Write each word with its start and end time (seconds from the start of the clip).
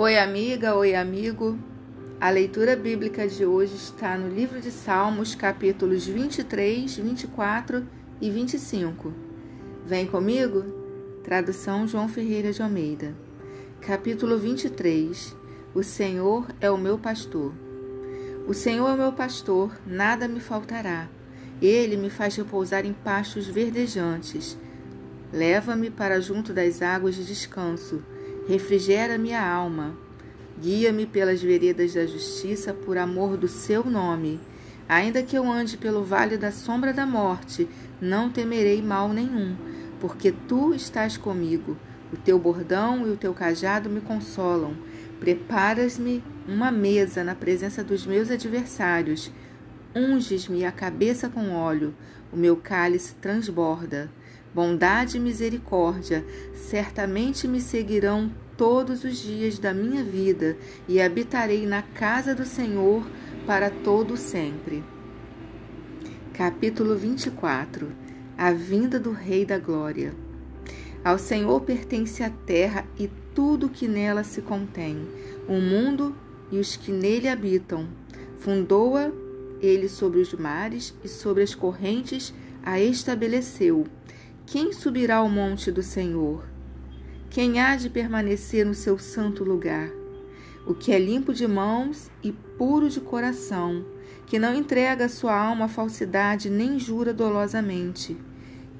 Oi, 0.00 0.16
amiga, 0.16 0.76
oi, 0.76 0.94
amigo. 0.94 1.58
A 2.20 2.30
leitura 2.30 2.76
bíblica 2.76 3.26
de 3.26 3.44
hoje 3.44 3.74
está 3.74 4.16
no 4.16 4.32
livro 4.32 4.60
de 4.60 4.70
Salmos, 4.70 5.34
capítulos 5.34 6.06
23, 6.06 6.98
24 6.98 7.84
e 8.20 8.30
25. 8.30 9.12
Vem 9.84 10.06
comigo? 10.06 10.62
Tradução 11.24 11.84
João 11.88 12.08
Ferreira 12.08 12.52
de 12.52 12.62
Almeida. 12.62 13.12
Capítulo 13.80 14.38
23. 14.38 15.36
O 15.74 15.82
Senhor 15.82 16.46
é 16.60 16.70
o 16.70 16.78
meu 16.78 16.96
pastor. 16.96 17.52
O 18.46 18.54
Senhor 18.54 18.88
é 18.90 18.94
o 18.94 18.98
meu 18.98 19.12
pastor, 19.12 19.76
nada 19.84 20.28
me 20.28 20.38
faltará. 20.38 21.08
Ele 21.60 21.96
me 21.96 22.08
faz 22.08 22.36
repousar 22.36 22.86
em 22.86 22.92
pastos 22.92 23.48
verdejantes. 23.48 24.56
Leva-me 25.32 25.90
para 25.90 26.20
junto 26.20 26.54
das 26.54 26.82
águas 26.82 27.16
de 27.16 27.24
descanso 27.24 28.00
refrigera 28.48 29.18
minha 29.18 29.46
alma. 29.46 29.94
Guia-me 30.58 31.06
pelas 31.06 31.42
veredas 31.42 31.92
da 31.92 32.06
justiça 32.06 32.72
por 32.72 32.96
amor 32.96 33.36
do 33.36 33.46
seu 33.46 33.84
nome. 33.84 34.40
Ainda 34.88 35.22
que 35.22 35.36
eu 35.36 35.48
ande 35.52 35.76
pelo 35.76 36.02
vale 36.02 36.38
da 36.38 36.50
sombra 36.50 36.94
da 36.94 37.04
morte, 37.04 37.68
não 38.00 38.30
temerei 38.30 38.80
mal 38.80 39.10
nenhum, 39.12 39.54
porque 40.00 40.32
tu 40.32 40.74
estás 40.74 41.18
comigo. 41.18 41.76
O 42.10 42.16
teu 42.16 42.38
bordão 42.38 43.06
e 43.06 43.10
o 43.10 43.18
teu 43.18 43.34
cajado 43.34 43.90
me 43.90 44.00
consolam. 44.00 44.74
Preparas-me 45.20 46.24
uma 46.48 46.70
mesa 46.70 47.22
na 47.22 47.34
presença 47.34 47.84
dos 47.84 48.06
meus 48.06 48.30
adversários. 48.30 49.30
Unges-me 49.94 50.64
a 50.64 50.72
cabeça 50.72 51.28
com 51.28 51.54
óleo, 51.54 51.94
o 52.32 52.36
meu 52.36 52.56
cálice 52.56 53.14
transborda. 53.14 54.10
Bondade 54.54 55.18
e 55.18 55.20
misericórdia 55.20 56.24
certamente 56.54 57.46
me 57.46 57.60
seguirão 57.60 58.32
todos 58.56 59.04
os 59.04 59.18
dias 59.18 59.58
da 59.58 59.72
minha 59.72 60.02
vida 60.02 60.56
e 60.88 61.00
habitarei 61.00 61.66
na 61.66 61.82
casa 61.82 62.34
do 62.34 62.44
Senhor 62.44 63.06
para 63.46 63.70
todo 63.70 64.16
sempre. 64.16 64.82
Capítulo 66.32 66.96
24 66.96 67.92
A 68.36 68.50
vinda 68.52 68.98
do 68.98 69.12
Rei 69.12 69.44
da 69.44 69.58
Glória. 69.58 70.14
Ao 71.04 71.18
Senhor 71.18 71.60
pertence 71.60 72.22
a 72.22 72.30
terra 72.30 72.84
e 72.98 73.08
tudo 73.34 73.68
que 73.68 73.86
nela 73.86 74.24
se 74.24 74.42
contém, 74.42 75.06
o 75.46 75.60
mundo 75.60 76.14
e 76.50 76.58
os 76.58 76.76
que 76.76 76.90
nele 76.90 77.28
habitam. 77.28 77.86
Fundou-a 78.38 79.12
ele 79.60 79.88
sobre 79.88 80.20
os 80.20 80.32
mares 80.34 80.94
e 81.04 81.08
sobre 81.08 81.42
as 81.42 81.54
correntes 81.54 82.32
a 82.62 82.80
estabeleceu. 82.80 83.86
Quem 84.46 84.72
subirá 84.72 85.16
ao 85.16 85.28
monte 85.28 85.70
do 85.70 85.82
Senhor? 85.82 86.44
Quem 87.30 87.60
há 87.60 87.76
de 87.76 87.90
permanecer 87.90 88.64
no 88.64 88.74
seu 88.74 88.98
santo 88.98 89.44
lugar? 89.44 89.90
O 90.66 90.74
que 90.74 90.92
é 90.92 90.98
limpo 90.98 91.32
de 91.32 91.46
mãos 91.46 92.10
e 92.22 92.32
puro 92.32 92.88
de 92.88 93.00
coração, 93.00 93.84
que 94.26 94.38
não 94.38 94.54
entrega 94.54 95.04
a 95.04 95.08
sua 95.08 95.34
alma 95.34 95.66
à 95.66 95.68
falsidade 95.68 96.50
nem 96.50 96.78
jura 96.78 97.12
dolosamente. 97.12 98.16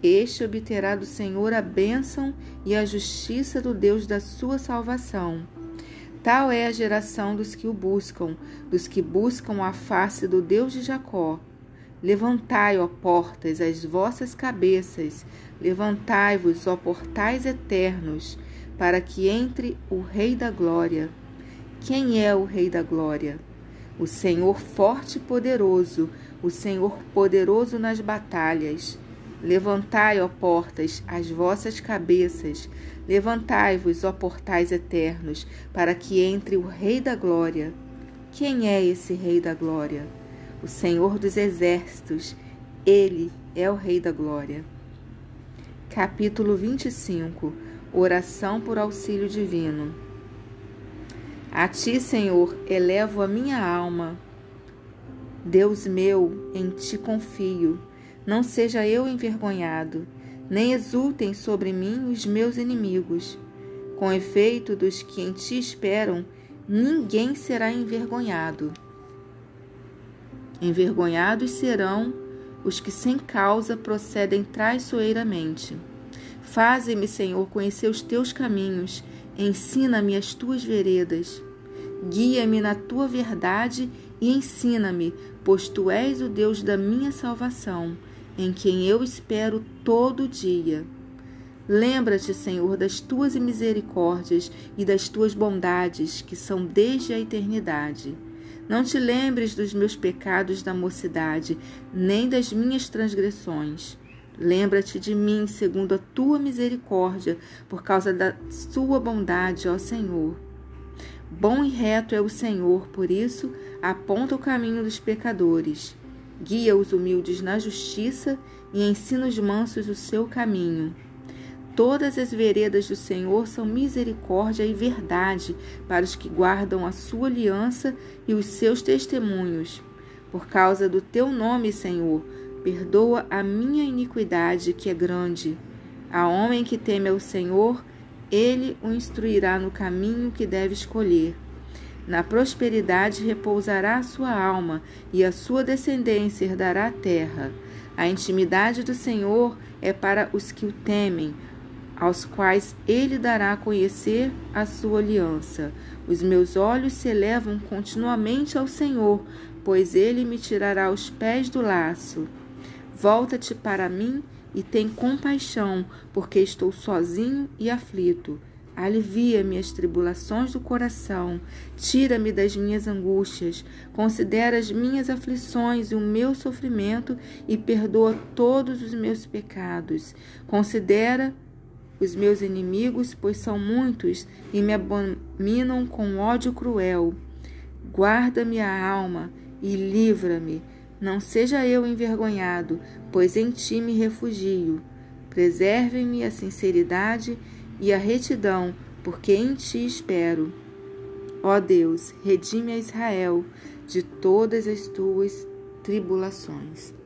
Este 0.02 0.44
obterá 0.44 0.94
do 0.94 1.04
Senhor 1.04 1.52
a 1.52 1.60
bênção 1.60 2.34
e 2.64 2.74
a 2.74 2.84
justiça 2.84 3.60
do 3.60 3.74
Deus 3.74 4.06
da 4.06 4.20
sua 4.20 4.58
salvação. 4.58 5.46
Tal 6.22 6.50
é 6.50 6.66
a 6.66 6.72
geração 6.72 7.36
dos 7.36 7.54
que 7.54 7.68
o 7.68 7.72
buscam, 7.72 8.36
dos 8.70 8.88
que 8.88 9.00
buscam 9.00 9.62
a 9.62 9.72
face 9.72 10.26
do 10.26 10.42
Deus 10.42 10.72
de 10.72 10.82
Jacó. 10.82 11.38
Levantai, 12.02 12.78
ó 12.78 12.88
portas, 12.88 13.60
as 13.60 13.84
vossas 13.84 14.34
cabeças, 14.34 15.24
levantai-vos, 15.60 16.66
ó 16.66 16.76
portais 16.76 17.46
eternos, 17.46 18.38
para 18.76 19.00
que 19.00 19.28
entre 19.28 19.76
o 19.88 20.00
Rei 20.00 20.34
da 20.34 20.50
Glória. 20.50 21.08
Quem 21.80 22.24
é 22.24 22.34
o 22.34 22.44
Rei 22.44 22.68
da 22.68 22.82
Glória? 22.82 23.38
O 23.98 24.06
Senhor 24.06 24.60
forte 24.60 25.18
e 25.18 25.20
poderoso, 25.20 26.10
o 26.42 26.50
Senhor 26.50 26.98
poderoso 27.14 27.78
nas 27.78 28.00
batalhas. 28.00 28.98
Levantai, 29.42 30.20
ó 30.20 30.28
portas, 30.28 31.02
as 31.06 31.30
vossas 31.30 31.78
cabeças, 31.78 32.68
levantai-vos, 33.08 34.04
ó 34.04 34.12
portais 34.12 34.70
eternos, 34.70 35.46
para 35.72 35.94
que 35.94 36.22
entre 36.22 36.56
o 36.56 36.66
Rei 36.66 37.00
da 37.00 37.16
Glória. 37.16 37.72
Quem 38.30 38.68
é 38.68 38.84
esse 38.84 39.14
Rei 39.14 39.40
da 39.40 39.54
Glória? 39.54 40.06
o 40.62 40.66
Senhor 40.66 41.18
dos 41.18 41.36
Exércitos, 41.36 42.34
Ele 42.84 43.30
é 43.54 43.70
o 43.70 43.74
Rei 43.74 44.00
da 44.00 44.10
Glória. 44.10 44.64
Capítulo 45.88 46.56
25 46.56 47.52
Oração 47.92 48.60
por 48.60 48.76
auxílio 48.76 49.28
divino. 49.28 49.94
A 51.50 51.68
Ti, 51.68 52.00
Senhor, 52.00 52.56
elevo 52.68 53.22
a 53.22 53.28
minha 53.28 53.64
alma. 53.64 54.18
Deus 55.44 55.86
meu, 55.86 56.50
em 56.52 56.70
Ti 56.70 56.98
confio. 56.98 57.78
Não 58.26 58.42
seja 58.42 58.86
eu 58.86 59.06
envergonhado, 59.08 60.06
nem 60.50 60.72
exultem 60.72 61.34
sobre 61.34 61.72
mim 61.72 62.10
os 62.10 62.24
meus 62.24 62.56
inimigos. 62.56 63.38
Com 63.96 64.12
efeito, 64.12 64.76
dos 64.76 65.02
que 65.02 65.20
em 65.20 65.32
Ti 65.32 65.58
esperam, 65.58 66.24
ninguém 66.68 67.34
será 67.34 67.72
envergonhado. 67.72 68.72
Envergonhados 70.60 71.50
serão 71.52 72.12
os 72.64 72.80
que 72.80 72.90
sem 72.90 73.18
causa 73.18 73.76
procedem 73.76 74.42
traiçoeiramente. 74.42 75.76
Faze-me, 76.42 77.06
Senhor, 77.06 77.48
conhecer 77.48 77.88
os 77.88 78.00
teus 78.00 78.32
caminhos, 78.32 79.04
ensina-me 79.36 80.16
as 80.16 80.34
tuas 80.34 80.64
veredas. 80.64 81.42
Guia-me 82.10 82.60
na 82.60 82.74
tua 82.74 83.06
verdade 83.06 83.88
e 84.20 84.32
ensina-me, 84.32 85.14
pois 85.44 85.68
tu 85.68 85.90
és 85.90 86.20
o 86.20 86.28
Deus 86.28 86.62
da 86.62 86.76
minha 86.76 87.12
salvação, 87.12 87.96
em 88.38 88.52
quem 88.52 88.86
eu 88.86 89.02
espero 89.02 89.64
todo 89.84 90.28
dia. 90.28 90.86
Lembra-te, 91.68 92.32
Senhor, 92.32 92.76
das 92.76 93.00
tuas 93.00 93.34
misericórdias 93.34 94.50
e 94.78 94.84
das 94.84 95.08
tuas 95.08 95.34
bondades, 95.34 96.22
que 96.22 96.36
são 96.36 96.64
desde 96.64 97.12
a 97.12 97.18
eternidade. 97.18 98.16
Não 98.68 98.84
te 98.84 98.98
lembres 98.98 99.54
dos 99.54 99.74
meus 99.74 99.96
pecados 99.96 100.62
da 100.62 100.72
mocidade, 100.72 101.58
nem 101.92 102.28
das 102.28 102.52
minhas 102.52 102.88
transgressões. 102.88 103.98
Lembra-te 104.38 105.00
de 105.00 105.14
mim 105.14 105.46
segundo 105.46 105.96
a 105.96 105.98
tua 105.98 106.38
misericórdia, 106.38 107.36
por 107.68 107.82
causa 107.82 108.12
da 108.12 108.36
sua 108.48 109.00
bondade, 109.00 109.68
ó 109.68 109.76
Senhor. 109.78 110.36
Bom 111.30 111.64
e 111.64 111.68
reto 111.68 112.14
é 112.14 112.20
o 112.20 112.28
Senhor, 112.28 112.86
por 112.88 113.10
isso 113.10 113.52
aponta 113.82 114.34
o 114.34 114.38
caminho 114.38 114.82
dos 114.84 114.98
pecadores. 114.98 115.96
Guia 116.40 116.76
os 116.76 116.92
humildes 116.92 117.40
na 117.40 117.58
justiça 117.58 118.38
e 118.72 118.88
ensina 118.88 119.26
os 119.26 119.38
mansos 119.38 119.88
o 119.88 119.94
seu 119.94 120.26
caminho. 120.26 120.94
Todas 121.74 122.18
as 122.18 122.32
veredas 122.32 122.88
do 122.88 122.96
Senhor 122.96 123.46
são 123.46 123.64
misericórdia 123.64 124.64
e 124.64 124.74
verdade 124.74 125.54
para 125.86 126.04
os 126.04 126.16
que 126.16 126.28
guardam 126.28 126.84
a 126.84 126.92
sua 126.92 127.28
aliança 127.28 127.94
e 128.26 128.34
os 128.34 128.46
seus 128.46 128.82
testemunhos. 128.82 129.82
Por 130.30 130.46
causa 130.46 130.88
do 130.88 131.00
teu 131.00 131.30
nome, 131.32 131.72
Senhor, 131.72 132.22
perdoa 132.62 133.26
a 133.30 133.42
minha 133.42 133.84
iniquidade, 133.84 134.72
que 134.72 134.90
é 134.90 134.94
grande. 134.94 135.56
A 136.10 136.28
homem 136.28 136.64
que 136.64 136.76
teme 136.76 137.08
ao 137.08 137.20
Senhor, 137.20 137.84
ele 138.30 138.76
o 138.82 138.90
instruirá 138.90 139.58
no 139.58 139.70
caminho 139.70 140.30
que 140.30 140.46
deve 140.46 140.74
escolher. 140.74 141.34
Na 142.08 142.22
prosperidade 142.22 143.22
repousará 143.22 143.98
a 143.98 144.02
sua 144.02 144.32
alma, 144.32 144.80
e 145.12 145.22
a 145.22 145.30
sua 145.30 145.62
descendência 145.62 146.46
herdará 146.46 146.86
a 146.86 146.90
terra. 146.90 147.52
A 147.94 148.08
intimidade 148.08 148.82
do 148.82 148.94
Senhor 148.94 149.58
é 149.82 149.92
para 149.92 150.30
os 150.32 150.50
que 150.50 150.64
o 150.64 150.72
temem 150.72 151.34
aos 151.94 152.24
quais 152.24 152.74
ele 152.86 153.18
dará 153.18 153.52
a 153.52 153.56
conhecer 153.58 154.32
a 154.54 154.64
sua 154.64 155.00
aliança. 155.00 155.70
Os 156.06 156.22
meus 156.22 156.56
olhos 156.56 156.94
se 156.94 157.08
elevam 157.08 157.58
continuamente 157.58 158.56
ao 158.56 158.66
Senhor, 158.66 159.22
pois 159.62 159.94
ele 159.94 160.24
me 160.24 160.38
tirará 160.38 160.90
os 160.90 161.10
pés 161.10 161.50
do 161.50 161.60
laço. 161.60 162.26
Volta-te 162.94 163.54
para 163.54 163.86
mim 163.86 164.22
e 164.54 164.62
tem 164.62 164.88
compaixão, 164.88 165.84
porque 166.12 166.38
estou 166.38 166.72
sozinho 166.72 167.50
e 167.58 167.68
aflito. 167.68 168.40
Alivia-me 168.78 169.58
as 169.58 169.72
tribulações 169.72 170.52
do 170.52 170.60
coração, 170.60 171.40
tira-me 171.76 172.30
das 172.30 172.54
minhas 172.54 172.86
angústias, 172.86 173.64
considera 173.92 174.56
as 174.56 174.70
minhas 174.70 175.10
aflições 175.10 175.90
e 175.90 175.96
o 175.96 176.00
meu 176.00 176.32
sofrimento 176.32 177.18
e 177.48 177.56
perdoa 177.56 178.16
todos 178.36 178.80
os 178.80 178.94
meus 178.94 179.26
pecados. 179.26 180.14
Considera 180.46 181.34
os 181.98 182.14
meus 182.14 182.40
inimigos, 182.40 183.14
pois 183.14 183.38
são 183.38 183.58
muitos 183.58 184.28
e 184.52 184.62
me 184.62 184.72
abominam 184.72 185.84
com 185.84 186.18
ódio 186.18 186.52
cruel. 186.52 187.14
Guarda-me 187.92 188.60
a 188.60 188.88
alma 188.88 189.32
e 189.60 189.74
livra-me. 189.74 190.62
Não 191.00 191.18
seja 191.18 191.66
eu 191.66 191.84
envergonhado, 191.84 192.78
pois 193.10 193.36
em 193.36 193.50
ti 193.50 193.80
me 193.80 193.98
refugio. 193.98 194.80
Preserve-me 195.28 196.22
a 196.22 196.30
sinceridade 196.30 197.36
e 197.80 197.92
a 197.92 197.98
retidão, 197.98 198.74
porque 199.02 199.34
em 199.34 199.54
ti 199.54 199.84
espero. 199.86 200.52
Ó 201.42 201.60
Deus, 201.60 202.12
redime 202.24 202.72
a 202.72 202.78
Israel 202.78 203.44
de 203.86 204.02
todas 204.02 204.66
as 204.66 204.88
tuas 204.88 205.46
tribulações. 205.82 206.97